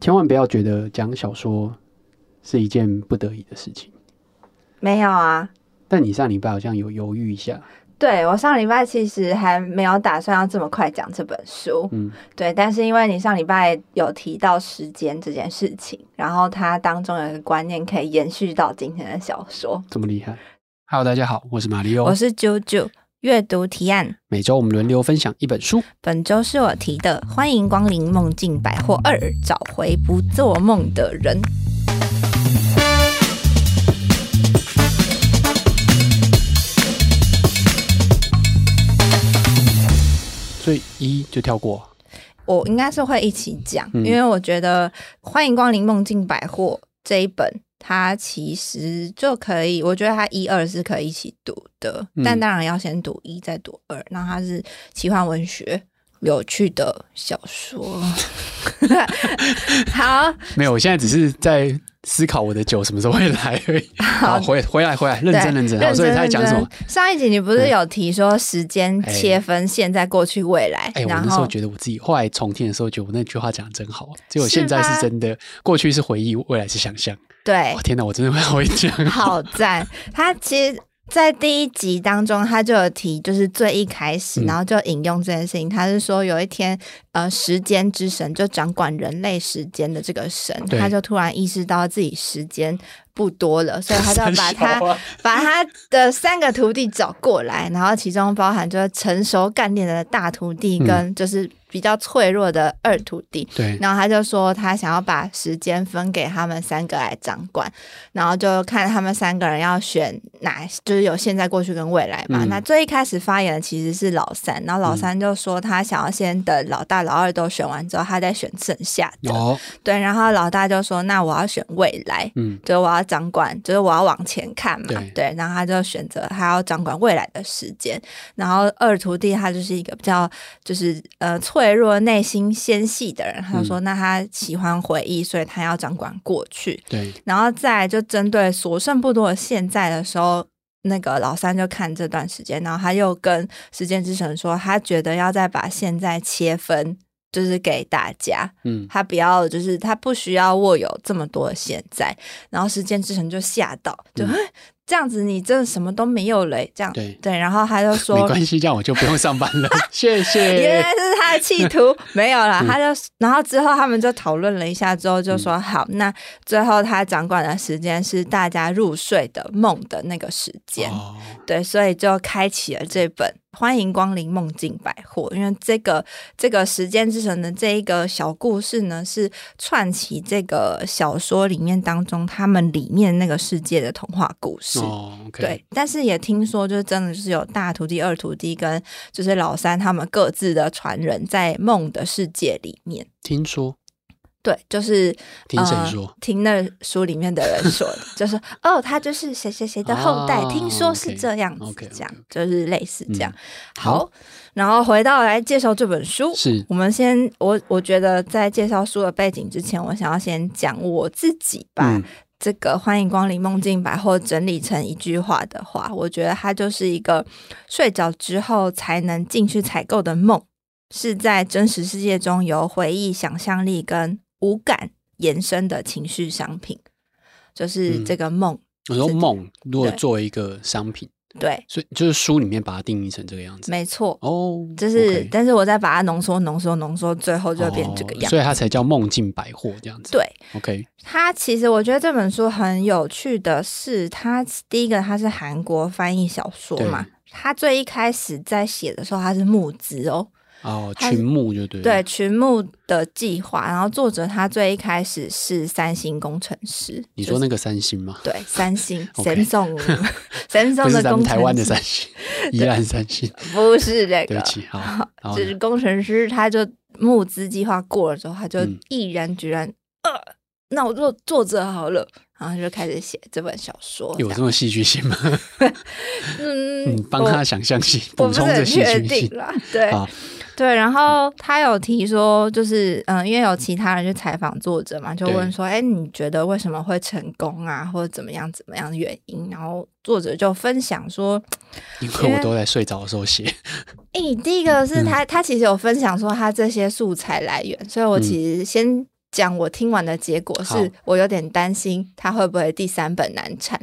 [0.00, 1.74] 千万不要觉得讲小说
[2.42, 3.90] 是一件不得已的事情。
[4.80, 5.48] 没有啊，
[5.88, 7.60] 但你上礼拜好像有犹豫一下。
[7.98, 20.38] 对，我上礼拜其实还没有打算要这么快讲这本书，嗯，对，但是因为你上礼拜有提到时间这件事情，然后它当中有一个观念可以延续到今天的小说，这么厉害。
[20.86, 22.88] Hello，大家好，我是马里奥，我是啾啾，
[23.22, 31.36] 阅读提案，每周我们轮流分享一本书，本周是我提的，欢迎光临梦境百货二，找回不做梦的人。
[40.60, 41.90] 所以一就跳过，
[42.46, 44.88] 我应该是会一起讲，嗯、因为我觉得
[45.20, 54.04] 《欢迎光临梦境百货》这一本，它其实就可以，我觉得它一二是可以一起读的，嗯、但当然要先读一再读二。
[54.10, 55.82] 那它是奇幻文学，
[56.20, 58.00] 有趣的小说。
[59.92, 61.78] 好，没有，我现在只是在。
[62.08, 63.90] 思考我的酒什么时候会来而已。
[64.00, 65.78] 好，回回来回来，认真认真。
[65.78, 66.66] 好，所以他在讲什么？
[66.88, 70.90] 上一集你不是有提说时间切分现在、过去、未来？
[70.94, 74.08] 哎，我那时候觉得我自己，后来重听的时候，觉得我那句话讲的真好。
[74.28, 77.14] 结果现在是真的，过去是回忆，未来是想象。
[77.44, 78.90] 对，天哪，我真的会会讲。
[79.06, 79.86] 好赞！
[80.12, 80.78] 他其实。
[81.08, 85.68] 在第一集当中，他就有提，就是最一开始，然后就引用这件事情。
[85.68, 86.78] 嗯、他是说，有一天，
[87.12, 92.78] 呃，时间之神就掌管人类时间的这个神，他就突然意识到自己时间
[93.14, 101.50] 不多了，所以他就把他、 啊、把他的三个徒弟找过来，然后其中包含就是成熟干练的大徒弟跟就是。
[101.68, 107.70] 比较脆弱的二徒弟，对，然后他就说他想要把时间分给他们三个来掌管，
[108.12, 112.40] 然后就看他们三个人要选哪，就是有现在、过去跟未来嘛。
[112.42, 119.30] 嗯、那最一开始发言的其实是老三，然后老三就说他想要先等老大、老二都选完之后，他再选剩下的。
[119.30, 128.00] 哦，对，然后老大就说那我要选未来，嗯，就是我要掌管，就是我要往前看嘛，对，对，然后他就选择他要掌管未来的时间，
[128.34, 130.26] 然后二徒弟他就是一个比较
[130.64, 131.57] 就是呃错。
[131.58, 140.46] 脆弱、内心纤细的人，他就说：“那他喜欢回忆，所以他要掌管过去。”对，然后再就针对所剩不多的现在的时候，
[140.82, 146.96] 那个老三就看这段时间，然后他又跟时间之神说，他觉得要再把现在切分，
[147.32, 148.48] 就是给大家。
[148.62, 152.16] 嗯，他不要，就是他不需要握有这么多现在。
[152.50, 154.24] 然后时间之神就吓到，就。
[154.24, 154.34] 嗯
[154.88, 160.62] 这样子你真的什么都没有嘞，这样对对，然后他就说没关系，这样我就不用上班了， 谢谢。
[160.62, 166.12] 原来是他的企图，没有啦， 他就然后之后他们就讨论了一下，之后就说好，那
[166.46, 170.90] 最后他掌管的时间是大家入睡的梦的那个时间，
[171.46, 173.30] 对，所以就开启了这本。
[173.56, 176.04] 欢迎光临梦境百货，因为这个
[176.36, 179.28] 这个时间之神的这一个小故事呢，是
[179.58, 184.77] 串起这个小说里面当中他们里面那个世界的童话故事。
[184.84, 193.06] 哦 okay、对，但是也听说，就是真的就是有大徒弟、二徒弟跟就是老三他们各自的传人在梦的世界里面。
[193.22, 193.76] 听说。
[194.40, 195.14] 对，就是
[195.48, 196.04] 听谁说？
[196.06, 202.16] 呃、听那书里面的人说的，就是 哦，他就是谁谁谁的后代，哦、听说是这样子，这样 okay.
[202.30, 203.30] 就是类似这样。
[203.30, 203.36] 嗯、
[203.78, 204.10] 好，好，
[204.54, 212.00] 然后回到来介绍这本书，是我们先我我觉得在介绍书的背景之前，我想要先讲我自己把
[212.38, 217.26] 这个欢迎光临梦境百货整理成一句话的话，我觉得它就是一个
[217.68, 220.40] 睡着之后才能进去采购的梦，
[220.94, 226.78] 是在真实世界中由回忆、想象力跟五感延伸的情绪商品，
[227.52, 228.54] 就是这个梦。
[228.54, 228.60] 嗯、
[228.90, 234.18] 我说梦，如果作为一个商品，对，所以就是书里面把它定义成这个样子，没错。
[234.22, 240.12] 哦，就是但是我再把它浓缩、浓缩、浓缩，最后就变这个样子，哦，所以它才叫梦境百货这样子。
[240.12, 240.84] 对，OK。
[241.02, 250.28] 它其实我觉得这本书很有趣的是，它第一个它是韩国翻译小说嘛，对它最一开始在写的时候它是募资哦。
[250.62, 253.66] 哦，群募就对，对群募的计划。
[253.66, 258.18] 然后作者他最一开始是三星工程师，你说那个三星吗？
[258.24, 262.08] 对，三星， Samsung，Samsung 的工程师，台湾的三星，
[262.52, 266.66] 宜兰三星，不是这个，对不起，好，就是工程师，他就
[266.98, 269.72] 募资计划过了之后，他就毅然决然，
[270.02, 270.10] 呃，
[270.70, 272.06] 那我做作者好了，
[272.38, 274.12] 然后就开始写这本小说。
[274.18, 275.16] 有这么戏剧性吗？
[276.40, 279.92] 嗯，帮他想象性补充这戏剧性啦，对。
[280.58, 289.48] 对，然后他有提说，就是嗯，因为有其他人去采访作者嘛，就问说，哎，你觉得为什么会成功啊，或者怎么样怎么样的原因？
[289.52, 291.40] 然后作者就分享说，
[292.00, 293.44] 因为我都在睡着的时候写。
[294.14, 303.80] 哎，第一个是他，嗯、他其实有分享说他这些素材来源，所以我其实先讲我听完的结果，是我有点担心他会不会第三本难产。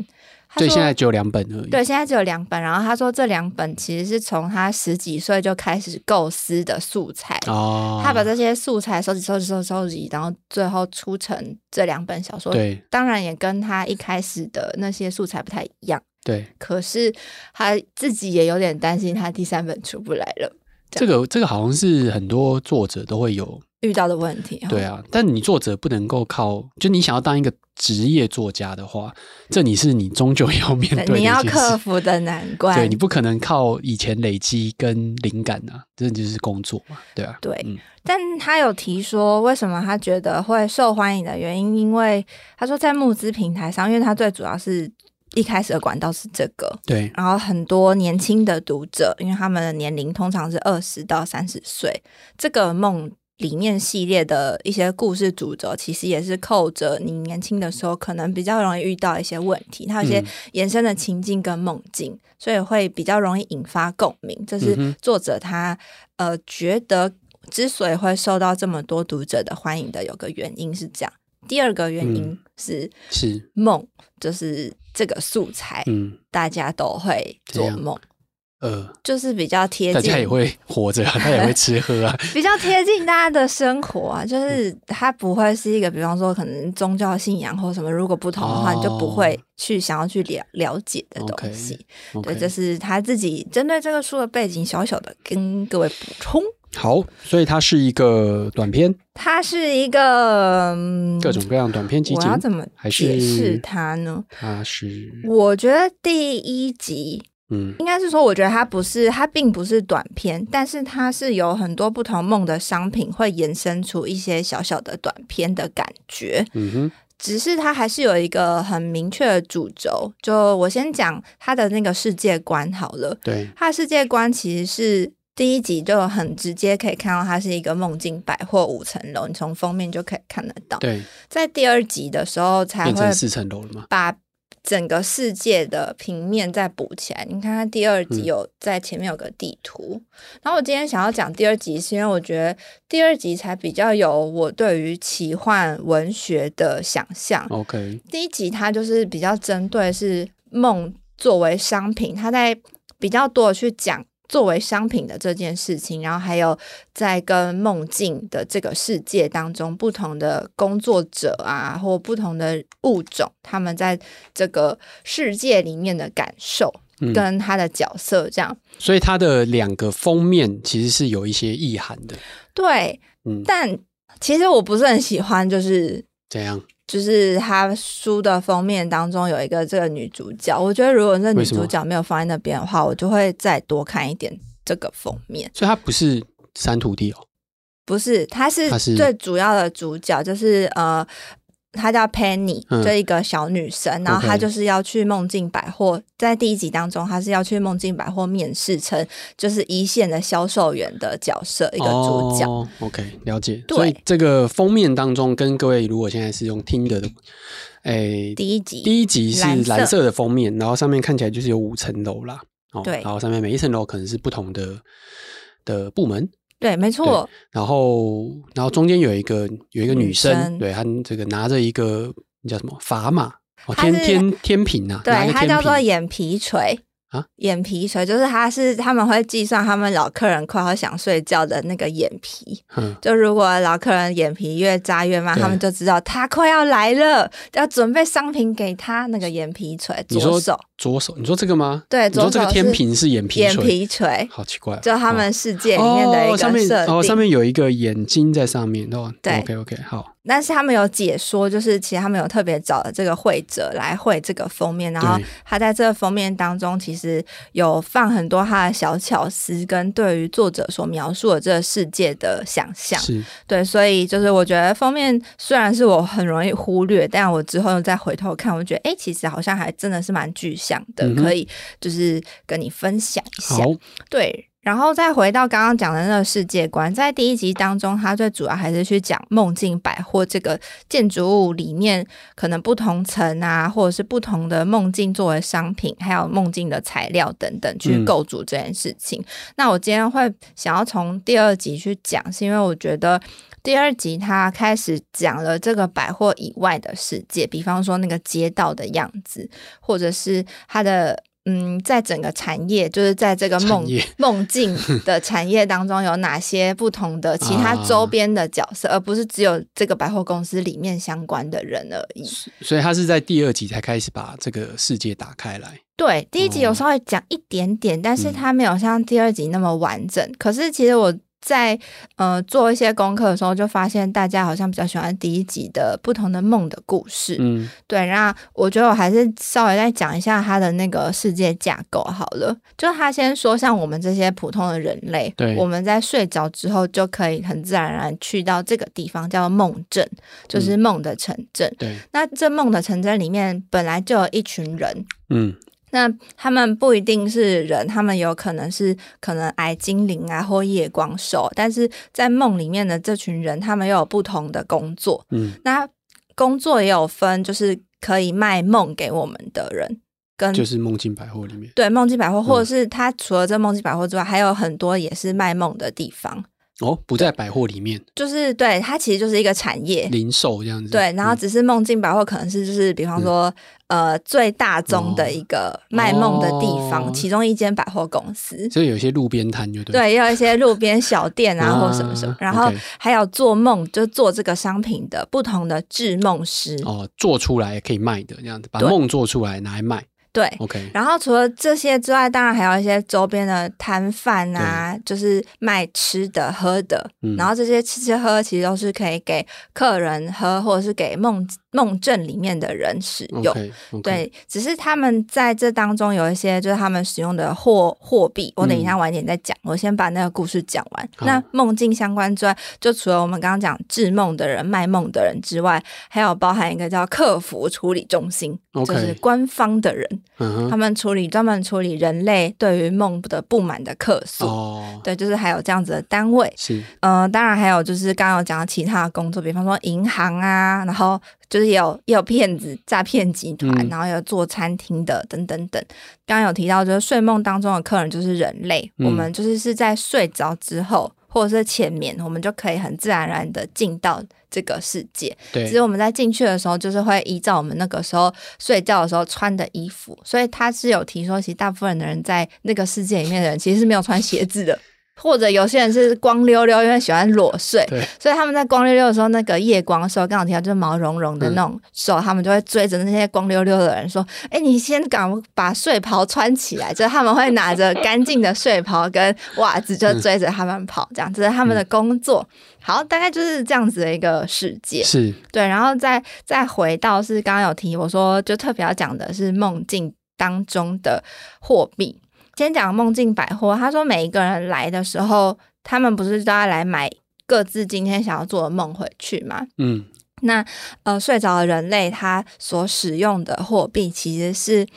[0.58, 1.70] 对，现在只有两本而已。
[1.70, 2.62] 对，现在只有两本。
[2.62, 7.38] 然后他说，这两本其实是从他十几岁就开始构思的素材。
[7.48, 8.02] 哦。
[8.04, 12.52] 他把这些素材收集、收集、收集、收集，然后最后出成这两本小说。
[12.54, 12.82] 对。
[12.90, 16.02] 当然也跟他一开始的那些素材不太一样。
[16.24, 16.46] 对。
[16.58, 17.14] 可是
[17.54, 20.56] 他自己也有点担心，他第三本出不来了。
[20.92, 24.66] 这个这个好像是很多作者都会有遇到的问题。
[24.70, 29.14] 对啊，但你作者不能够靠，就你想要当一个职业作家的话，
[29.50, 32.76] 这你是你终究要面对的，你要克服的难关。
[32.78, 37.38] 对，你不可能靠以前累积跟灵感啊，这就是工作嘛，对啊。
[37.42, 42.26] 对，嗯，但他有提说，为什么他觉得会受欢迎的原因，因为
[42.58, 44.92] 他说在募资平台上，因为他最主要是。
[45.34, 51.92] 一开始的管道是这个，对，然后很多年轻的读者，因为他们的年龄通常是二十到三十岁，
[52.38, 60.24] 这个梦里面系列的一些故事主轴，其实也是扣着你年轻的时候可能比较容易遇到一些问题，它有些
[60.54, 64.44] 延伸的情境跟梦境，嗯，所以会比较容易引发共鸣。
[64.48, 65.78] 这是作者他
[66.18, 67.14] 呃觉得
[67.50, 71.14] 之所以会受到这么多读者的欢迎的有个原因是这样，
[71.48, 73.86] 第二个原因是，嗯，是梦，
[74.20, 74.74] 就是。
[74.98, 78.00] 这个素材，嗯，大家都会做梦，
[78.66, 84.26] 呃，就是比较贴近，大家也会活着，他也会吃喝啊， 比较贴近大家的生活啊。
[84.26, 91.76] 就是他不会是一个，比方说可能宗教信仰或什么，如果不同的话，哦、你就不会去想要去了了解的东西。
[92.14, 92.24] Okay, okay.
[92.24, 96.42] 对，这是他自己针对这个书的背景，小小的跟各位补充。
[96.78, 102.14] 好，所以它是一个短片，它是一个、嗯、各种各样短片集。
[102.14, 104.22] 我要怎么解释它呢？
[104.30, 116.46] 它是，我觉得第一集，嗯，应该是说，我觉得它不是，它并不是短片，但是它是有很多不同梦的商品，会延伸出一些小小的短片的感觉。
[116.54, 120.12] 嗯哼，只是它还是有一个很明确的主轴。
[120.22, 123.18] 就我先讲它的那个世界观好了。
[123.24, 125.12] 对，它的世界观其实是。
[125.38, 130.78] 第一集就很直接可以看到它是一个梦境百货五层楼，你从封面就可以看得到。
[130.78, 133.86] 对，在第二集的时候才会四层楼了吗？
[133.90, 134.16] 把
[134.66, 137.24] 整个世界的平面再补起来。
[137.30, 140.02] 你看看第二集有在前面有个地图。
[140.02, 140.06] 嗯。
[140.42, 142.58] 然后我今天想要讲第二集，是因为我觉得
[142.90, 147.46] 第二集才比较有我对于奇幻文学的想象。
[147.50, 152.58] OK，第一集它就是比较针对是梦作为商品，它在
[152.98, 154.04] 比较多的去讲。
[154.28, 156.58] 作为商品的这件事情，然后还有
[156.94, 164.00] 在跟梦境的这个世界当中，不同的工作者啊，或不同的物种，他们在
[164.34, 166.74] 这个世界里面的感受，
[167.14, 168.52] 跟他的角色这样。
[168.52, 172.16] 嗯，所以他的两个封面其实是有一些意涵的。
[172.54, 173.78] 对，嗯，但
[174.20, 176.62] 其实我不是很喜欢，就是怎样。
[176.88, 185.50] 就是他书的封面当中有一个这个女主角，我觉得如果这女主角没有放在那边的话，我就会再多看一点这个封面。
[185.54, 186.24] 所以她不是
[186.54, 187.18] 三徒弟哦，
[187.86, 191.06] 不是，她是最主要的主角，就是呃。
[191.76, 199.06] 她叫 Penny，这一个小女生，嗯、然后她就是要去梦境百货，在第一集当中，她是要去梦境百货面试成
[199.38, 202.50] 就是一线的销售员的角色，一个主角。
[202.50, 203.64] 哦、OK，了解。
[203.70, 207.02] 所以这个封面当中，跟各位如果现在是用听的，
[207.84, 212.40] 哎，第一集，第一集是蓝色的封面，然后上面看起来就是有五层楼啦。
[212.74, 214.80] 哦，对，然后上面每一层楼可能是不同的
[215.64, 216.28] 的部门。
[216.60, 217.30] 对，没错。
[217.52, 222.14] 然后，然后中间有一个有一个女生，女生对，她这个拿着一个
[222.48, 223.34] 叫什么砝码，
[223.78, 226.80] 天天天平啊，对，它叫做眼皮锤。
[227.10, 239.96] 啊，眼皮锤就是他是他们会计算他们老客人快要想睡觉的那个眼皮，嗯，就如果老客人眼皮越扎越慢，他们就知道他快要来了，要准备商品给他那个眼皮锤。
[240.10, 241.84] 左手，左手，你说这个吗？
[241.90, 250.12] 对，左手这个天平是眼皮眼皮垂，好奇怪，就他们世界里面的一个设定，哦，上面有一个眼睛在上面，哦，对，OK OK，好。
[250.28, 263.00] 但是他们有解说，就是其实他们有特别找了这个绘者来绘这个封面，然后他在这个封面当中，其实有放很多他的小巧思，跟对于作者所描述的这个世界的想象。
[263.00, 270.65] 是，对，所以就是我觉得封面虽然是我很容易忽略，但我之后又再回头看，我觉得哎、欸，其实好像还真的是蛮具象
[270.96, 271.48] 的，嗯，可以
[271.80, 273.64] 就是跟你分享一下。
[274.10, 274.50] 对。
[274.62, 282.04] 然后再回到刚刚讲的那个世界观，在第一集当中，它最主要还是去讲梦境百货这个建筑物里面
[282.34, 289.22] 可能不同层啊，或者是不同的梦境作为商品，还有梦境的材料等等去构筑这件事情。
[289.22, 289.26] 嗯。
[289.58, 293.22] 那我今天会想要从第二集去讲，是因为我觉得
[293.66, 299.50] 第二集他开始讲了这个百货以外的世界，比方说那个街道的样子，
[299.82, 301.22] 或者是他的。
[301.48, 303.86] 嗯，在整个产业，就是在这个梦
[304.18, 312.28] 梦境的产业当中，有哪些不同的其他周边的角色，啊、而不是只有这个百货公司里面相关的人而已。
[312.62, 315.80] 所以他是在第二集才开始把这个世界打开来。
[315.96, 320.26] 对，第一集有稍微讲一点点，哦、但是他没有像第二集那么完整。
[320.28, 321.16] 嗯、可是其实我。
[321.46, 321.80] 在
[322.16, 327.38] 呃做一些功课的时候，就发现大家好像比较喜欢第一集的不同的梦的故事。
[327.40, 328.08] 嗯，对。
[328.08, 332.58] 那我觉得我还是稍微再讲一下他的那个世界架构好了。
[332.76, 340.04] 就他先说，像我们这些普通的人类，对，我们在睡着之后就可以很自然而然去到这个地方，叫梦镇，
[340.48, 341.72] 就是梦的城镇。
[341.78, 341.96] 对、嗯。
[342.12, 345.06] 那这梦的城镇里面本来就有一群人。
[345.30, 345.54] 嗯。
[345.96, 351.50] 那他们不一定是人，他们有可能是可能矮精灵啊，或夜光兽。
[351.56, 355.26] 但是在梦里面的这群人，他们又有不同的工作。
[355.30, 355.88] 嗯，那
[356.36, 360.02] 工作也有分，就是可以卖梦给我们的人，
[360.36, 361.72] 跟就是梦境百货里面。
[361.74, 366.44] 对，梦境百货，或者是他除了这梦境百货之外，还有很多也是卖梦的地方。
[366.82, 370.90] 哦，不在百货里面，就是对它其实就是一个产业，零售这样子。
[370.90, 373.54] 对，然后只是梦境百货可能是就是比方说、
[373.88, 378.70] 嗯、呃最大宗的一个卖梦的地方，哦、其中一间百货公司。
[378.70, 382.36] 所以有一些路边摊就对，对，也有一些路边小店啊， 或什么什么。
[382.40, 390.04] 然后还有做梦，就做这个商品的不同的制梦师哦，做出来可以卖的这样子，把梦做出来拿来卖。
[390.36, 390.92] 对，OK。
[390.94, 397.10] 然后除了这些之外，当然还有一些周边的摊贩啊，就是卖吃的喝的。
[397.22, 403.42] 嗯、然后这些吃吃喝喝其实都是可以给客人喝，或者是给梦梦镇里面的人使用。
[403.44, 404.02] Okay, okay.
[404.02, 409.56] 对，只是他们在这当中有一些就是他们使用的货货币，我等一下晚点再讲。
[409.64, 411.10] 嗯、我先把那个故事讲完。
[411.22, 420.06] 那梦境相关之外，就除了我们刚刚讲制梦的人、卖梦的人之外，还有包含一个叫客服处理中心就是官方的人。
[420.38, 420.70] Uh.
[420.70, 425.04] 他们处理专门处理人类对于梦的不满的客诉，oh.
[425.04, 426.52] 对，就是还有这样子的单位。
[426.58, 435.82] 是，嗯、呃，当然还有就是刚刚有讲到其他的工作，比方说银行啊，然后就是也有也有骗子诈骗集团，嗯、然后有做餐厅的等等等。
[436.26, 441.10] 刚刚有提到，就是睡梦当中的客人就是人类，嗯、我们就是是在睡着之后。
[441.36, 445.36] 或者是浅眠，我们就可以很自然而然的进到这个世界。
[445.52, 450.18] 对，只是我们在进去的时候，就是会依照我们那个时候睡觉的时候穿的衣服。
[450.24, 454.80] 所以他是有提说，其实大部分的人在那个世界里面的人，其实是没有穿鞋子的。
[455.22, 457.86] 或者有些人是光溜溜，因为喜欢裸睡，
[458.20, 472.46] 所以他们在光溜溜的时候，那个夜光时候刚好提到就是毛茸茸的那种手，嗯、他们就会追着那些光溜溜的人说：“哎、欸，你先赶把睡袍穿起来。”就他们会拿着干净的睡袍跟袜子，就追着他们跑，这样这是他们的工作。
[472.52, 475.04] 嗯、好，大概就是这样子的一个世界。
[475.04, 481.24] 是对，然后再再回到是刚刚有提我说，就特别要讲的是梦境当中的
[481.62, 482.22] 货币。
[482.56, 487.12] 先讲梦境百货，他说每一个人来的时候，他们不是都要来买
[487.46, 489.68] 各自今天想要做的梦回去吗？
[489.78, 490.06] 嗯，
[490.42, 490.66] 那
[491.04, 494.88] 呃睡着的人类他所使用的货币其实是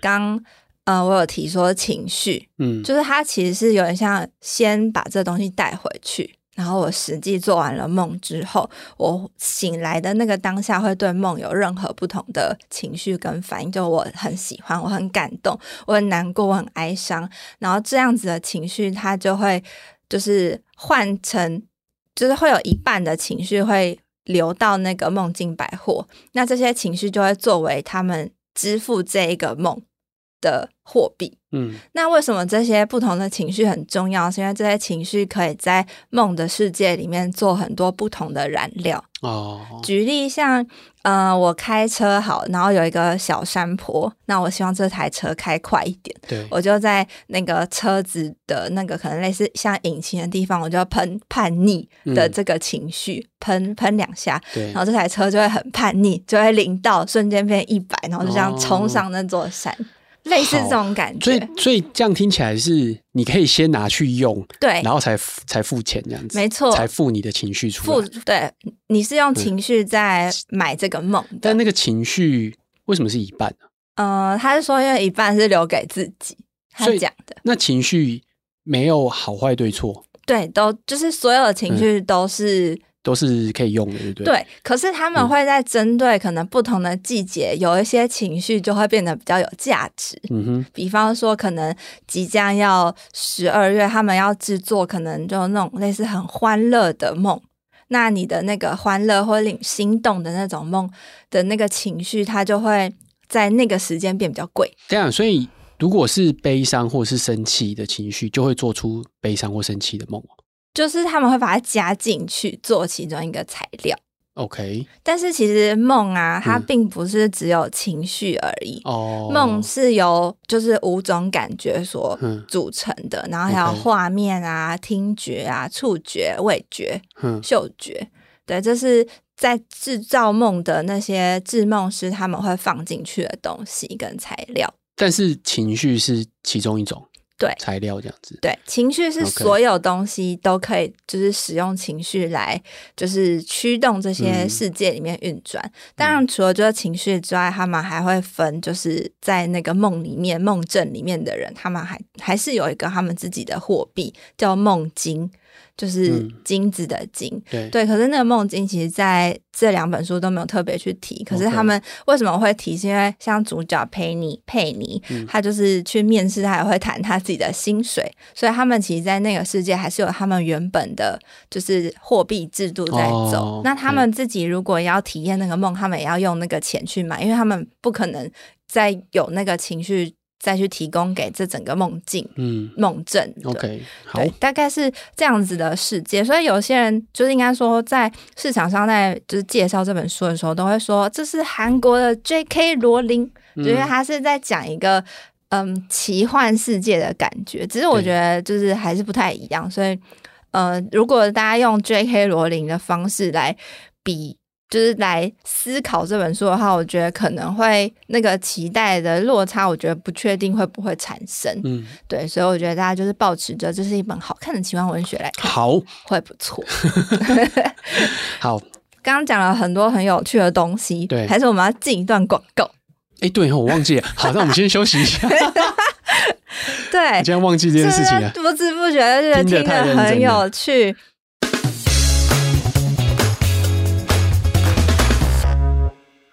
[0.00, 0.42] 刚
[0.84, 6.37] 呃我有提说情绪，嗯，就是他其实是有点像先把这东西带回去。
[6.58, 19.62] 然后我实际做完了梦之后，我醒来的那个当下会对梦有任何不同的情绪跟反应，就我很喜欢，我很感动，我很难过，我很哀伤，然后这样子的情绪，它就会
[20.08, 21.62] 就是换成，
[22.16, 29.80] 就是会有一半的情绪会流到那个梦境百货，那这些情绪就会作为他们支付这一个梦
[30.40, 31.36] 的货币。
[31.50, 34.30] 嗯，那为什么这些不同的情绪很重要？
[34.30, 39.02] 是因为这些情绪可以在梦的世界里面做很多不同的燃料。
[39.22, 40.64] 哦，举例像，
[41.02, 46.14] 呃，我开车好，然后有一个小山坡，那我希望这台车开快一点。
[46.28, 59.72] 对，我就在那个车子的那个可能类似像引擎的地方，我就喷叛逆的这个情绪，喷喷两下，对，然后这台车就会很叛逆，就会零到瞬间变一百，然后就这样冲上那座山。
[59.80, 59.84] 哦
[60.28, 65.16] 类似这种感觉，所以所以这样听起来是你可以先拿去用，对，然后才
[65.46, 68.06] 才付钱这样子，没错，才付你的情绪出来。
[68.06, 68.50] 付，对，
[68.88, 72.54] 你是用情绪在买这个梦，但那个情绪
[72.86, 73.66] 为什么是一半呢？
[73.96, 76.36] 呃，他是说因为一半是留给自己，
[76.70, 77.36] 他讲的。
[77.42, 78.22] 那情绪
[78.62, 82.74] 没有好坏对错，对，都就是所有的情绪都是。
[82.74, 84.24] 嗯都是可以用的，对不对？
[84.24, 90.20] 对，可是他们会在针对可能不同的季节，嗯、有一些情绪就会变得比较有价值。
[90.30, 91.74] 嗯哼，比方说，可能
[92.06, 97.40] 即将要十二月，他们要制作可能就那种类似很欢乐的梦，
[97.88, 100.90] 那你的那个欢乐或令心动的那种梦
[101.30, 102.92] 的那个情绪，它就会
[103.28, 104.76] 在那个时间变比较贵。
[104.88, 110.22] 这样，所以如果是悲伤或是生气的情绪，就会做出悲伤或生气的梦。
[110.74, 113.96] 就是他们会把它加进去做其中一个材料。
[114.34, 118.80] OK，但是其实梦啊，它并不是只有情绪而已。
[118.84, 128.08] 哦、嗯，梦是由就是五种感觉所组成的，嗯、然后还有画面啊、okay、听觉啊、触觉、味觉、嗯、嗅觉。
[128.46, 129.04] 对，这是
[129.36, 134.72] 在制造梦的那些制梦师他们会放进去的东西跟材料。
[134.94, 137.04] 但是情绪是其中一种。
[137.38, 138.36] 对，材料这样子。
[138.42, 142.60] 对，情绪是所有东西都可以，就是使用情绪来，
[142.96, 145.64] 就是驱动这些世界里面运转。
[145.64, 155.30] 嗯、当然，除了就是情绪之外，他们还会分，就是在那个梦里面、梦镇里面的人，他们还还是有一个他们自己的货币，叫梦金。
[155.78, 161.22] 就是金子的金，嗯、对对，可是那个梦境其实在这两本书都没有特别去提。
[161.22, 162.76] 可是他们为什么会提？
[162.76, 168.04] 是因为像主角佩妮佩妮，嗯、他就是去面试，他也会谈他自己的薪水，
[168.34, 171.16] 所以他们其实，在那个世界还是有他们原本的，
[171.48, 173.38] 就是货币制度在走。
[173.38, 178.28] 哦、那他们自己如果要体验那个梦，他们也要用那个钱去买，因为他们不可能
[178.66, 180.17] 再有那个情绪。
[180.38, 186.22] 再去提供给这整个梦境、嗯，梦镇，OK，好，对，大概是这样子的世界。
[186.22, 192.76] 所以有些人就是应该说，在市场上在就是介绍这本书的时候，都会说这是韩国的 J.K.
[192.76, 195.04] 罗琳，觉得他是在讲一个
[195.48, 197.66] 嗯奇幻世界的感觉。
[197.66, 199.70] 只是我觉得就是还是不太一样。
[199.70, 199.98] 所以
[200.52, 202.28] 呃，如果大家用 J.K.
[202.28, 203.54] 罗琳的方式来
[204.02, 204.37] 比。
[204.70, 211.50] 就是来思考这本书的话，我觉得可能会那个期待的落差，我觉得不确定会不会产生。
[211.64, 216.62] 嗯，对，所以我觉得大家就是抱持着这是一本好看的奇幻文学来看，好，会不错。
[218.38, 218.58] 好，
[219.02, 222.64] 刚刚讲了很多很有趣的东西，对，还是我们要进一段广告？
[223.20, 224.06] 哎、欸，对，我忘记了。
[224.14, 225.28] 好，那我们先休息一下。
[226.90, 230.94] 对，你竟然忘记这件事情了，不知不觉就觉得听得很有趣。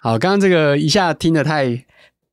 [0.06, 1.84] 好，刚刚这个一下听得太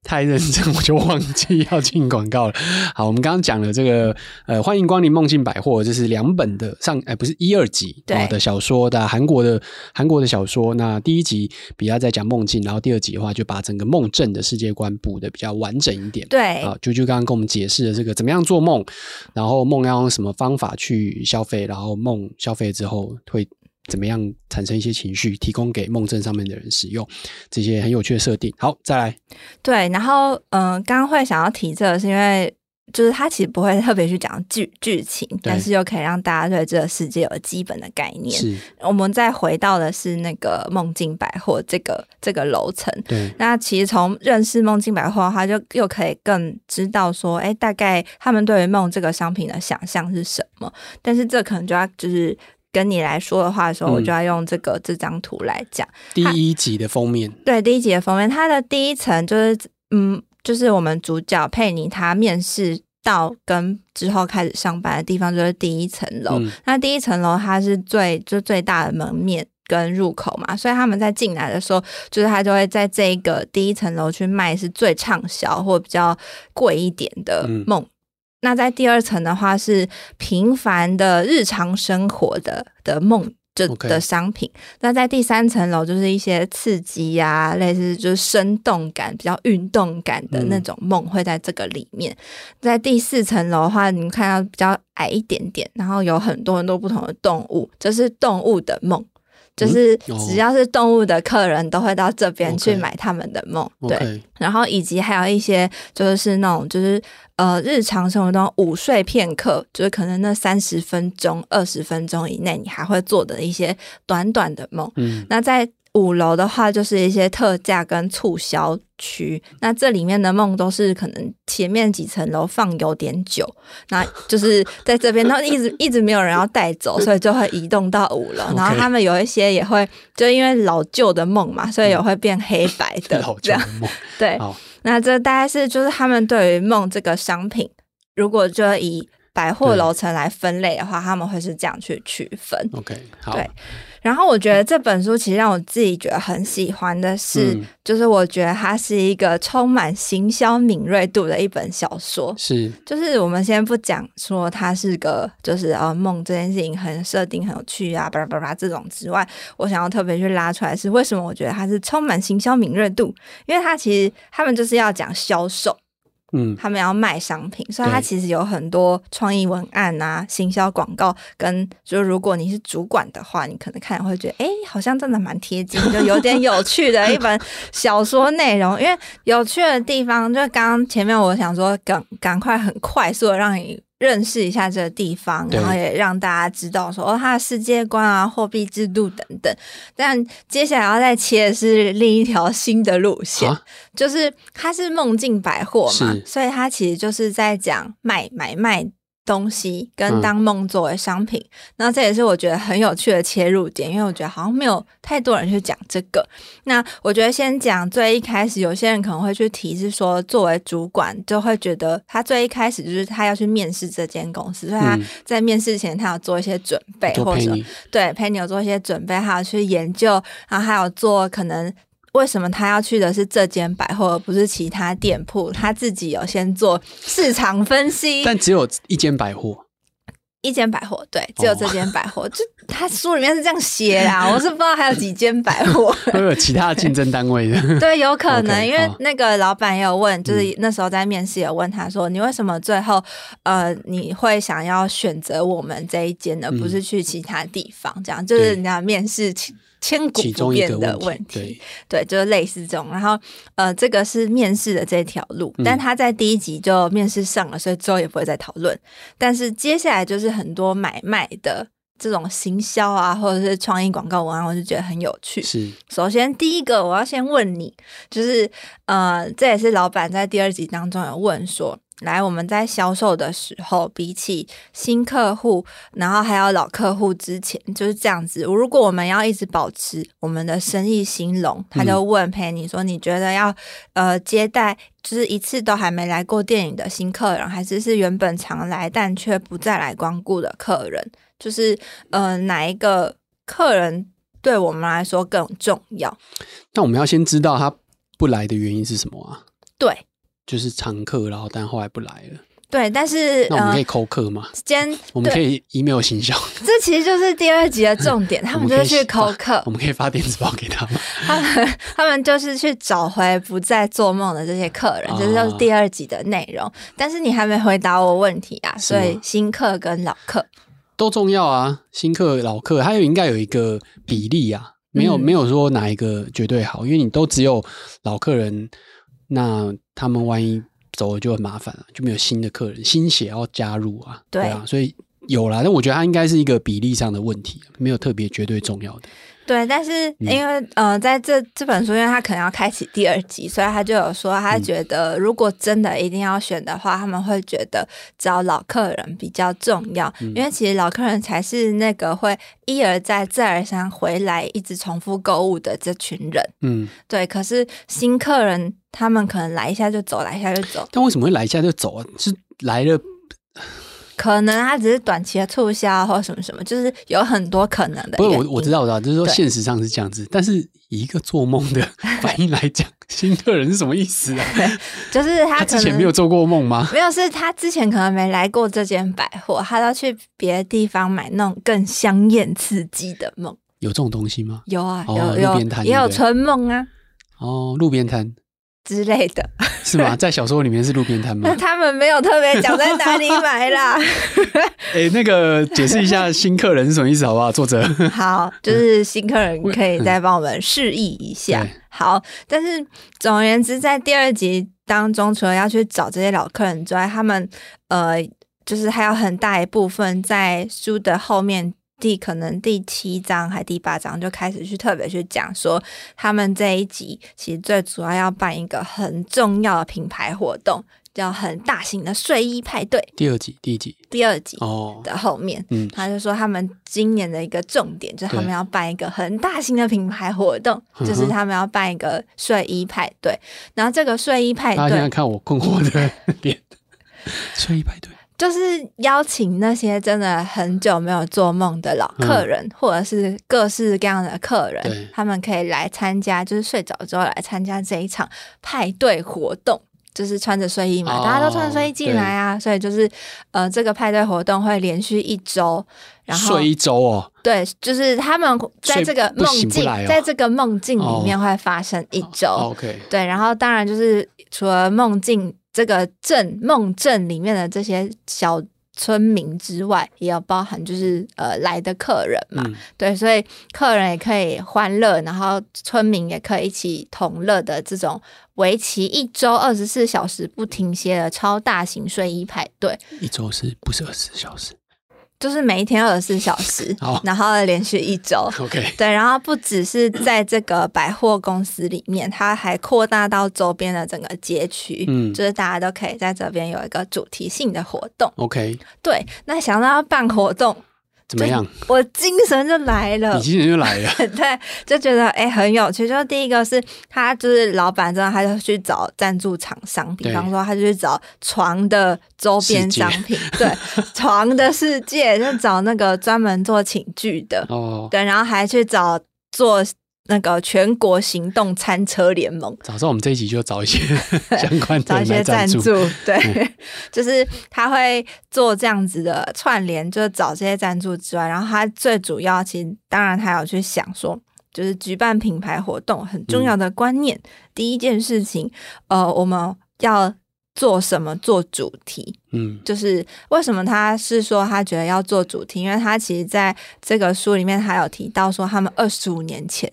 [0.04, 2.54] 太认真，我就忘记要进广告了。
[2.94, 9.60] 好，我们刚刚讲了这个，呃，欢迎光临梦境百货，这是两本的上，哎、呃，不是一二集对的小说的韩国的
[9.92, 10.76] 韩国的小说。
[10.76, 16.28] 那第一集比较在讲梦境，然后第二集的话就把整个梦镇的世界观补的比较完整一点。
[16.28, 18.86] 对，啊，就就刚刚跟我们解释了这个怎么样做梦，
[19.34, 23.48] 然后梦要用什么方法去消费，然后梦消费之后会。
[23.90, 27.08] 怎么样产生一些情绪，提供给梦镇上面的人使用，
[27.50, 28.54] 这些很有趣的设定。
[28.58, 29.18] 好，再来。
[29.62, 32.54] 对，然后嗯，刚刚会想要提这个，是因为
[32.94, 38.32] 就是他其实不会特别去讲剧剧情，但是又可以让大家对这个世界有基本的概念。
[38.40, 42.94] 是，我们再回到的是那个梦境百货这个这个楼层。
[43.06, 50.72] 对，那其实从认识梦境百货的话，就又可以更知道说，哎，大概他们对于梦这个商品的想象是什么。
[51.02, 52.38] 但是这可能就要就是。
[52.74, 55.88] 跟你来说的话的时候，我就要用这个、嗯、这张图来讲。
[56.14, 59.58] 第一集的封面，对，第一集的封面，它的第一层就是，
[59.92, 66.40] 嗯，就是我们主角佩妮她面试到跟之后开始上班的地方，就是第一层楼。
[66.40, 76.18] 嗯、那第一层楼它是最就最大的门面跟入口嘛，所以他们在进来的时候，就是他就会在这一个第一层楼去卖是最畅销或比较
[76.54, 77.86] 贵一点的梦。
[78.44, 84.52] 嗯那在第二层的话是平凡的日常生活的的梦，这的商品。
[84.82, 92.12] 那在第三层楼就是一些刺激呀、啊，类似就是生动感、比较运动感的那种梦会在这个里面。
[92.12, 92.18] 嗯、
[92.60, 99.04] 在第四层楼的话，你们看到比较矮一点点，然后有很多很多不同的动物，这、就是动物的梦。
[99.56, 99.96] 就是
[100.28, 104.22] 只要是动物的客人都会到这边去买他们的梦.对，Okay.
[104.40, 107.02] 然后以及还有一些就是那种就是
[107.36, 115.70] 呃日常生活中午睡片刻，就是可能那三十分钟、二十分钟以内你还会做的一些短短的梦，嗯，那在。
[115.94, 119.42] 五楼的话，就是一些特价跟促销区。
[119.60, 123.48] 那这里面的梦都是可能前面几层楼放有点久，
[123.90, 128.44] 那就是在这边，然后一直一直没有人要带走，所以就会移动到五楼。
[128.56, 133.62] 然后他们有一些也会，就因为老旧的梦嘛，所以也会变黑白的 这样。
[134.18, 134.40] 对，
[134.82, 137.70] 那这大概是就是他们对于梦这个商品，
[138.16, 142.68] 如果就以百货楼层来分类的话，他们会是这样去区分。
[142.74, 143.34] OK，好。
[143.34, 143.48] 对。
[144.04, 152.36] 然后我觉得这本书其实让我自己觉得很喜欢的是，嗯、就是我觉得它是一个充满行销敏锐度的一本小说。
[152.38, 165.78] 是，就是我们先不讲说它是个就是呃梦这件事情很设定很有趣啊，巴拉巴拉这种之外，我想要特别去拉出来是为什么我觉得它是充满行销敏锐度，因为它其实他们就是要讲销售。
[166.34, 177.40] 嗯，他们要卖商品，所以它其实有很多创意文案啊、行销广告，跟就如果你是主管的话，你可能看会觉得，哎、欸，好像真的蛮贴近，就有点有趣的 一本
[177.72, 178.80] 小说内容。
[178.82, 183.82] 因为有趣的地方，就刚刚前面我想说，赶赶快很快速的让你。
[184.04, 189.56] 认识一下这个地方，然后也让大家知道说哦，它的世界观啊、货币制度等等。
[189.96, 193.62] 但接下来要再切的是另一条新的路线，啊、
[193.96, 198.86] 就是它是梦境百货嘛，所以它其实就是在讲卖买卖。
[199.26, 201.44] 东西跟当梦作为商品，
[201.78, 206.28] 那、嗯、这也是我觉得很有趣的切入点，因为我觉得好像没有太多人去讲这个。
[206.66, 217.56] 那我觉得先讲最一开始，有些人可能会去提是说，作为主管就会觉得他最一开始就是他要去面试这间公司，所以他在面试前他要做一些准备，嗯、或者
[217.90, 221.74] 对陪你有做一些准备，还有去研究，然后还有做可能。
[222.14, 225.52] 为什么他要去的是这间百货，而不是其他店铺？
[225.52, 229.66] 他自己有先做市场分析，但只有一间百货，
[230.42, 232.26] 一间百货，对，只有这间百货。
[232.26, 237.80] 哦、就他书里面是这样写啦， 我是不知道还有几间百货，会有其他竞争单位的。
[237.80, 243.04] 对，有可能，okay, 因为那个老板也有问，就是那时候在面试有问他说：“嗯、你为什么最后
[243.42, 249.34] 呃你会想要选择我们这一间，而不是去其他地方？”这样就是人家面试。
[249.84, 252.88] 千古不变的问题，对，对，就是类似这种。
[252.90, 253.20] 然后，
[253.56, 258.80] 呃，这个是面试的这条路，但他在第一集就面试上了，所以之后也不会再讨论。
[259.18, 261.68] 但是接下来就是很多买卖的
[262.00, 265.42] 这种行销啊，或者是创意广告文案，我就觉得很有趣。
[265.42, 267.76] 是，首先第一个我要先问你，
[268.10, 268.50] 就是
[268.86, 271.78] 呃，这也是老板在第二集当中有问说。
[272.04, 278.44] 来，我们在销售的时候，比起新客户，然后还有老客户之前就是这样子。
[278.44, 283.54] 如果我们要一直保持我们的生意兴隆，他就问陪你说：“你觉得要
[283.94, 291.12] 呃接待就是一次都还没来过电影的新客人，还是是原本常来但却不再来光顾的客人？
[291.40, 291.78] 就是
[292.12, 294.12] 呃哪一个客人
[294.42, 296.18] 对我们来说更重要？”
[296.74, 297.74] 那我们要先知道他
[298.18, 299.44] 不来的原因是什么啊？
[299.78, 300.06] 对。
[300.46, 302.40] 就是常客，然后但后来不来了。
[302.70, 304.48] 对，但是那我们可以扣客吗？
[304.66, 306.34] 先、呃，我们可以 email 行销。
[306.66, 309.62] 这其实就是第二集的重点， 他们就是去扣客。
[309.68, 310.96] 我们可以发电子报给他 们。
[311.22, 316.66] 他们他们就是去找回不再做梦的这些客人，这、就是第二集的内容。
[316.66, 320.44] 啊、但是你还没回答我问题啊，所以新客跟老客
[320.98, 321.82] 都重要啊。
[321.92, 327.64] 新客、老客，还有应该有一个比例啊，没有、嗯、没有说哪一个绝对好，因为你都只有
[328.02, 328.68] 老客人。
[329.34, 330.62] 那他们万一
[330.94, 334.96] 走了就很麻烦了，就没有新的客人，新血要加入啊，对，对啊，所以
[335.28, 339.10] 有啦，但我觉得它应该是一个比例上的问题，没有特别绝对重要的。
[339.46, 347.86] 对，但是因为、嗯、呃，在这这本书，因为他可能要开启第二集，所以他就有说，他觉得如果真的一定要选的话，嗯、他们会觉得
[348.18, 356.42] 找老客人比较重要，嗯、因为其实老客人才是那个会一而再、再而三回来、一直重复购物的这群人。
[356.62, 357.28] 嗯，对。
[357.28, 360.88] 可是新客人他们可能来一下就走，来一下就走。
[360.92, 362.06] 但为什么会来一下就走啊？
[362.18, 362.98] 是来了。
[364.16, 368.18] 可能他只是短期的促销或什么什么，就是有很多可能的。
[368.18, 370.26] 不是我我知道，我知道，就是说现实上是这样子。
[370.32, 370.58] 但是
[370.90, 371.86] 以一个做梦的
[372.22, 374.46] 反应来讲，新客人是什么意思啊？
[375.12, 376.88] 就是他，他之前没有做过梦吗？
[376.94, 383.58] 没有，是他之前可能没来过这间百货，他要去别的地方买那种更香艳刺激的梦。
[383.80, 384.62] 有这种东西吗？
[384.68, 386.86] 有啊，哦、有有，也有春梦啊。
[387.40, 388.34] 哦，路边摊。
[388.84, 389.50] 之类的，
[389.84, 390.16] 是吗？
[390.18, 391.50] 在小说里面是路边摊吗？
[391.50, 393.98] 那 他们没有特别讲在哪里买啦。
[394.94, 397.52] 哎、欸，那个解释一下新客人是什么意思好不好？
[397.52, 401.62] 作者好，就是新客人可以再帮我们示意一下。
[401.64, 402.86] 嗯、好，但是
[403.20, 407.50] 总而言之，在第二集当中，除了要去找这些老客人之外，他们
[407.88, 408.22] 呃，
[408.66, 411.74] 就是还有很大一部分在书的后面。
[412.04, 415.82] 第可能第七章还第八章就开始去特别去讲说，
[416.18, 423.02] 他们这一集其实最主要要办一个很重要的品牌活动，叫很大型的睡衣派对。
[423.16, 433.40] 第二集，第一集，第二集哦的后面，哦、嗯，他就说他们今年的一个重点就是他们要办一个很大型的品牌活动，就是他们要办一个睡衣派对。
[433.76, 436.12] 然后这个睡衣派对，大家现在看我困惑的
[436.44, 436.60] 脸，
[437.56, 438.12] 睡衣派对。
[438.44, 438.60] 就是
[438.98, 448.30] 邀请那些真的很久没有做梦的老客人，嗯、或者是各式各样的客人，他们可以来参加，就是睡着之后来参加这一场
[448.62, 449.82] 派对活动。
[450.14, 453.10] 就是穿着睡衣嘛，哦、大家都穿着睡衣进来啊，所以就是
[453.50, 455.84] 呃，这个派对活动会连续一周，
[456.24, 457.32] 然后睡一周哦。
[457.42, 462.48] 对，就是他们在这个梦境，哦、在这个梦境里面会发生一周。
[462.48, 468.64] 哦、OK，对，然后当然就是除了梦境这个镇梦镇里面的这些小。
[468.96, 478.22] 村民之外，也要包含就是呃来的客人嘛，嗯、对，所以客人也可以欢乐，然后村民也可以一起同乐的这种
[478.54, 482.96] 为期一周二十四小时不停歇的超大型睡衣派对。
[483.20, 484.76] 一周是不是二十四小时？
[485.44, 487.20] 就是每一天二十四小时，好。
[487.26, 500.74] 然后连续一周，OK，对，然后不只是在这个百货公司里面，它还扩大到周边的整个街区，嗯，就是大家都可以在这边有一个主题性的活动，OK，对，那想到要办活动。
[501.38, 501.66] 怎么样？
[501.88, 504.10] 我精神就来了，你精神就来了。
[504.36, 506.08] 对，就觉得哎、欸、很有趣。
[506.08, 513.68] 就第一个是他就是老板之后，他就去找赞助厂商，比方说他就去找床的周边商品，对，
[514.14, 519.20] 床的世界就找那个专门做寝具的哦，对，然后还去找
[519.52, 519.84] 做。
[520.28, 524.00] 那个全国行动餐车联盟，早知道我们这一集就找一些
[524.58, 525.82] 相关的，找一些赞助，
[526.26, 526.74] 对，嗯、
[527.12, 534.40] 就是他会做这样子的串联，就是找这些赞助之外，然后他最主要，其实当然他有去想说，
[534.74, 538.72] 就是举办品牌活动很重要的观念，嗯、第一件事情，
[539.10, 540.34] 呃，我们要
[540.74, 541.36] 做什么？
[541.36, 545.82] 做主题，嗯，就是为什么他是说他觉得要做主题？
[545.82, 549.92] 因为他其实在这个书里面还有提到说，他们二十五年前。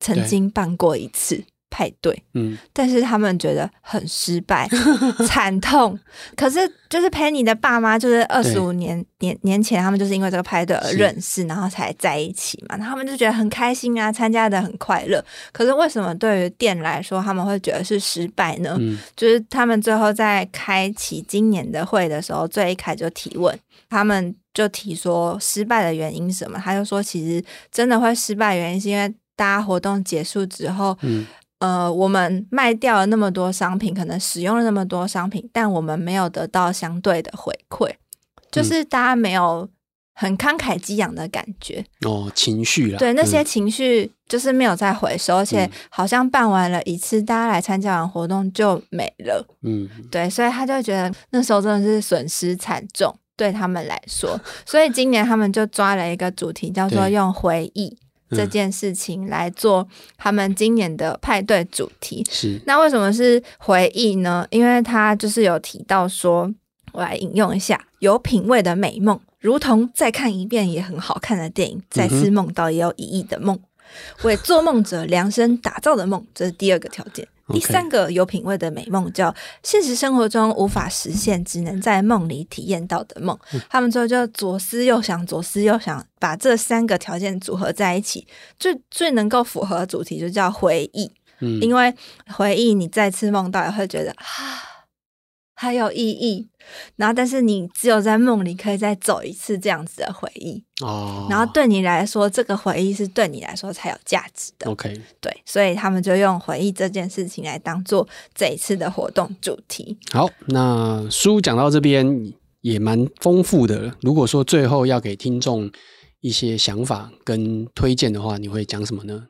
[0.00, 4.68] 曾经办过一次派对，嗯， 但是他们觉得很失败，
[5.28, 5.96] 惨痛。
[6.34, 6.58] 可是
[6.88, 12.76] 就是 Penny 的爸妈，就是二十五年年年前，他们就是因为这个派对而认识，然后才在一起嘛。
[12.76, 15.24] 他们就觉得很开心啊，参加的很快乐。
[15.52, 18.76] 可是为什么对于店来说，他们会觉得是失败呢？
[18.80, 23.56] 嗯，就是他们最后在开启今年的会的时候，最一开始就提问，
[23.88, 26.58] 他们就提说失败的原因是什么？
[26.58, 29.14] 他就说，其实真的会失败原因是因为。
[29.40, 31.26] 大家活动结束之后，嗯，
[31.60, 37.90] 呃，我们卖掉了那么多商品，可能使用了那么多商品，但我们没有得到相对的回馈，
[38.52, 39.66] 就是大家没有
[40.14, 41.82] 很慷慨激昂的感觉。
[42.06, 57.96] 哦，情绪啦，对，那些情绪就是没有再回收，嗯、而且好像办完了一次，大家来参加完活动就没了，嗯，对，所以他就觉得那时候真的是损失惨重，对他们来说， 所以今年他们就抓了一个主题，叫做用回忆。
[58.30, 62.26] 这件事情来做他们今年的派对主题。
[62.30, 64.46] 是，那为什么是回忆呢？
[64.50, 66.52] 因为他就是有提到说，
[66.92, 73.58] 我来引用一下：有品味的美梦，如同再看一遍也很好看的电影，再次梦到也有意义的梦，
[74.22, 77.26] 为做梦者量身打造的梦，这是第二个条件。
[77.52, 83.38] 第三个有品味的美梦叫现实生活中无法实现，只能在梦里体验到的梦。
[83.68, 88.26] 他们最后就左思右想，左思右想，把这三个条件组合在一起，
[88.58, 91.10] 最最能够符合主题就叫回忆。
[91.40, 91.94] 嗯，因为
[92.28, 94.69] 回忆你再次梦到也会觉得啊。
[95.60, 96.48] 还有意义，
[96.96, 104.70] 然后但是你只有在梦里可以再走一次这样子的回忆哦，然后对你来说，这个回忆是对你来说才有价值的。
[104.70, 109.98] OK，对，所以他们就用回忆这件事情来当做这一次的活动主题。
[110.10, 113.94] 好，那书讲到这边也蛮丰富的。
[114.00, 115.70] 如果说最后要给听众
[116.22, 119.26] 一些想法跟推荐的话，你会讲什么呢？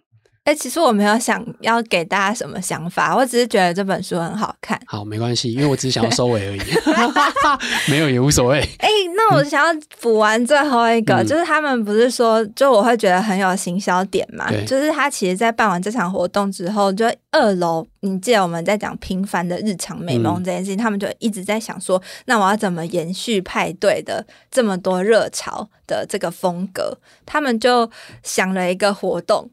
[0.50, 4.76] 哎、欸，其实我没有想要给大家什么想法，我只是觉得这本书很好看。
[4.84, 6.60] 好，没关系，因为我只是想要收尾而已，
[7.88, 8.58] 没有也无所谓。
[8.78, 26.98] 哎、欸，那我想要补完最后一个，嗯、就是他们不是说，就我会觉得很有行销点嘛，对就是他其实，在办完这场活动之后，就二楼，你记得我们在讲平凡的日常美梦这件事情，嗯、他们就一直在想说，那我要怎么延续派对的这么多热潮的这个风格？
[27.24, 27.88] 他们就
[28.24, 29.48] 想了一个活动。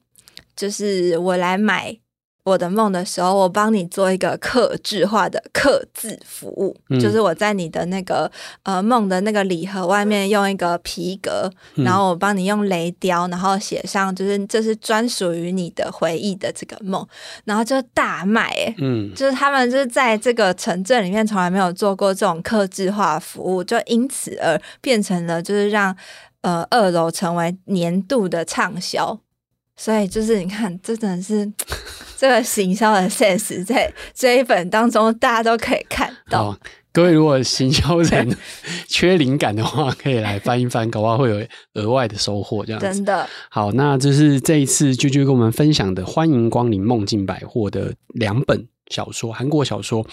[0.57, 1.97] 就是我来买
[2.43, 6.73] 我的梦的时候，我帮你做一个刻制化的客制服务。
[6.89, 8.31] 嗯、就是我在你的那个
[8.63, 17.05] 呃梦的那个礼盒外面用一个皮革，嗯、然后我帮你用雷雕，然后写上就是这是专属于你的回忆的这个梦，
[17.43, 18.73] 然后就大卖。
[18.77, 25.93] 嗯，就是他们就是在这个城镇里面从来没有做过这种刻制化服务，就因此而变成了就是让
[26.43, 29.19] 呃二楼成为年度的畅销。
[29.77, 31.49] 所以就是你看，这真的是
[32.17, 36.57] 这个行销的 sense，在这一本当中，大家都可以看到。
[36.91, 38.35] 各位如果行销人
[38.87, 42.65] 缺灵感的话，可以来翻一翻，搞不好会有额外的收获。
[42.65, 50.03] 这样子真的好，那这是这一次啾啾跟我们分享的《欢迎光临梦境百货》的两本小说，韩国小说。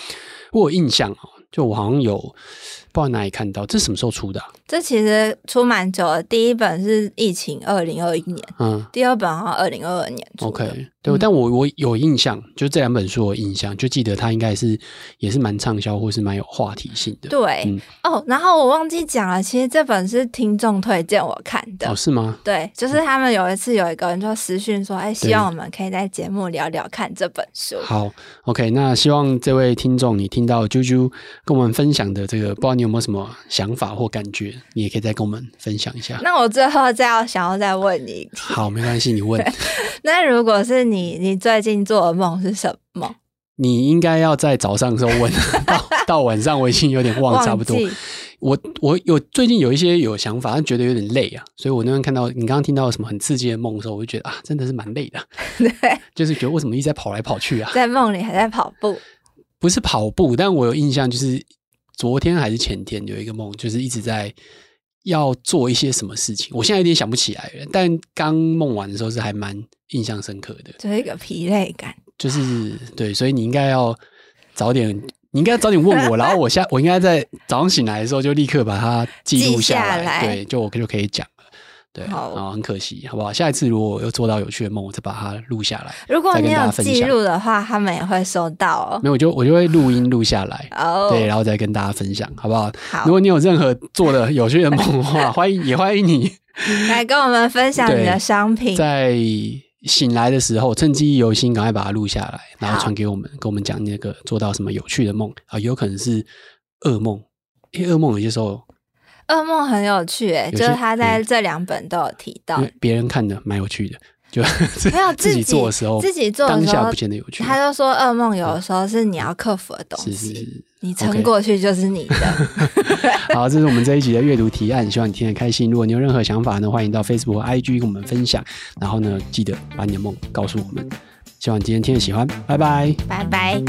[0.52, 1.16] 我有印象
[1.50, 2.34] 就我好像有
[2.94, 4.46] 不知道哪里看到，这是什么时候出的啊？
[4.68, 10.24] 这其实出蛮久了，第一本是疫情二零二一年，嗯，第二本好像二零二二年。
[10.38, 14.76] OK，对，嗯、但我我有印象，就这两本书我有印象，就记得它应该是
[15.18, 17.28] 也是蛮畅销或是蛮有话题性的。
[17.28, 21.88] 对，嗯、哦，然后我忘记讲了，其实这本是听众推荐我看的。
[21.88, 22.36] 哦，是吗？
[22.42, 27.76] 对，就是他们有一次有一个人就私讯说，哎、欸，希望我们可以在节目聊聊看这本书。
[27.82, 28.10] 好
[28.44, 31.10] ，OK，那希望这位听众你听到啾啾
[31.44, 35.34] 跟我们分享的这个，不知道你有没有什么想法或感觉，你也可以再跟我们。
[35.58, 36.20] 分享一下。
[36.22, 38.28] 那我最后再要想要再问你。
[38.34, 39.42] 好，没关系，你问。
[40.04, 43.16] 那如果是你，你你最近做的梦是什么？
[43.56, 45.32] 你应该要在早上的时候问，
[45.66, 47.76] 到到晚上我已经有点忘了，差不多。
[48.40, 55.18] 我我有最近有一些有想法，但觉得有点累啊，所以我那天看到你刚刚听到什么很刺激的梦的时候，我就觉得啊，真的是蛮累的。
[55.58, 55.70] 对，
[56.14, 57.70] 就是觉得为什么一直在跑来跑去啊？
[57.74, 58.98] 在梦里还在跑步？
[59.58, 61.42] 不是跑步，但我有印象，就是
[61.96, 64.32] 昨天还是前天有一个梦，就是一直在。
[65.04, 67.66] 要做一些什么事情，我现在有点想不起来了。
[67.72, 69.56] 但刚梦完的时候是还蛮
[69.90, 71.94] 印象深刻的，就是一个疲累感。
[72.18, 73.96] 就是对，所以你应该要
[74.54, 74.96] 早点，
[75.32, 81.26] 你应该早点问我， 然后我下我应该在早上醒来的时候就立刻把它记录下来，下来对，就我就可以讲。
[81.94, 83.32] 对，好，很可惜，好不好？
[83.32, 85.94] 下一次如果又做到有趣的梦，我再把它录下来。
[86.08, 89.00] 如果你有记录的话，他们也会收到哦。
[89.00, 92.68] 没有，我就我就会录音录下来， 哦，对，然后再跟大家分享，好不好？
[92.90, 93.04] 好。
[93.06, 96.32] 如果你有任何做的有趣的梦的话， 欢迎也欢迎你
[96.90, 98.74] 来跟我们分享你的商品。
[98.76, 99.16] 在
[99.84, 105.60] 醒来的时候，趁记忆犹新，赶快把它录下来，然后传给我们，跟我们讲那个做到什么有趣的梦啊？
[105.60, 106.26] 有可能是
[106.80, 107.22] 噩梦，
[107.70, 108.60] 因为噩梦有些时候。
[109.28, 113.98] 噩梦很有趣，欸，哎，就是他在这两本都有提到，别人看的蛮有趣的，
[114.30, 114.42] 就
[114.92, 117.42] 没有自己做的时候，自己做的时候当下不见得有趣。
[117.42, 122.14] 他就说，噩梦有的时候是你要克服的东西，是是是，你撑过去就是你的。
[123.34, 125.70] 好，这是我们这一集的阅读提案，希望你听得开心。
[125.70, 128.44] 如果你有任何想法呢，欢迎到 Facebook 和 IG 跟我们分享。
[128.80, 130.86] 然后呢，记得把你的梦告诉我们。
[131.40, 133.62] 希望你今天听得喜欢，拜拜，拜拜。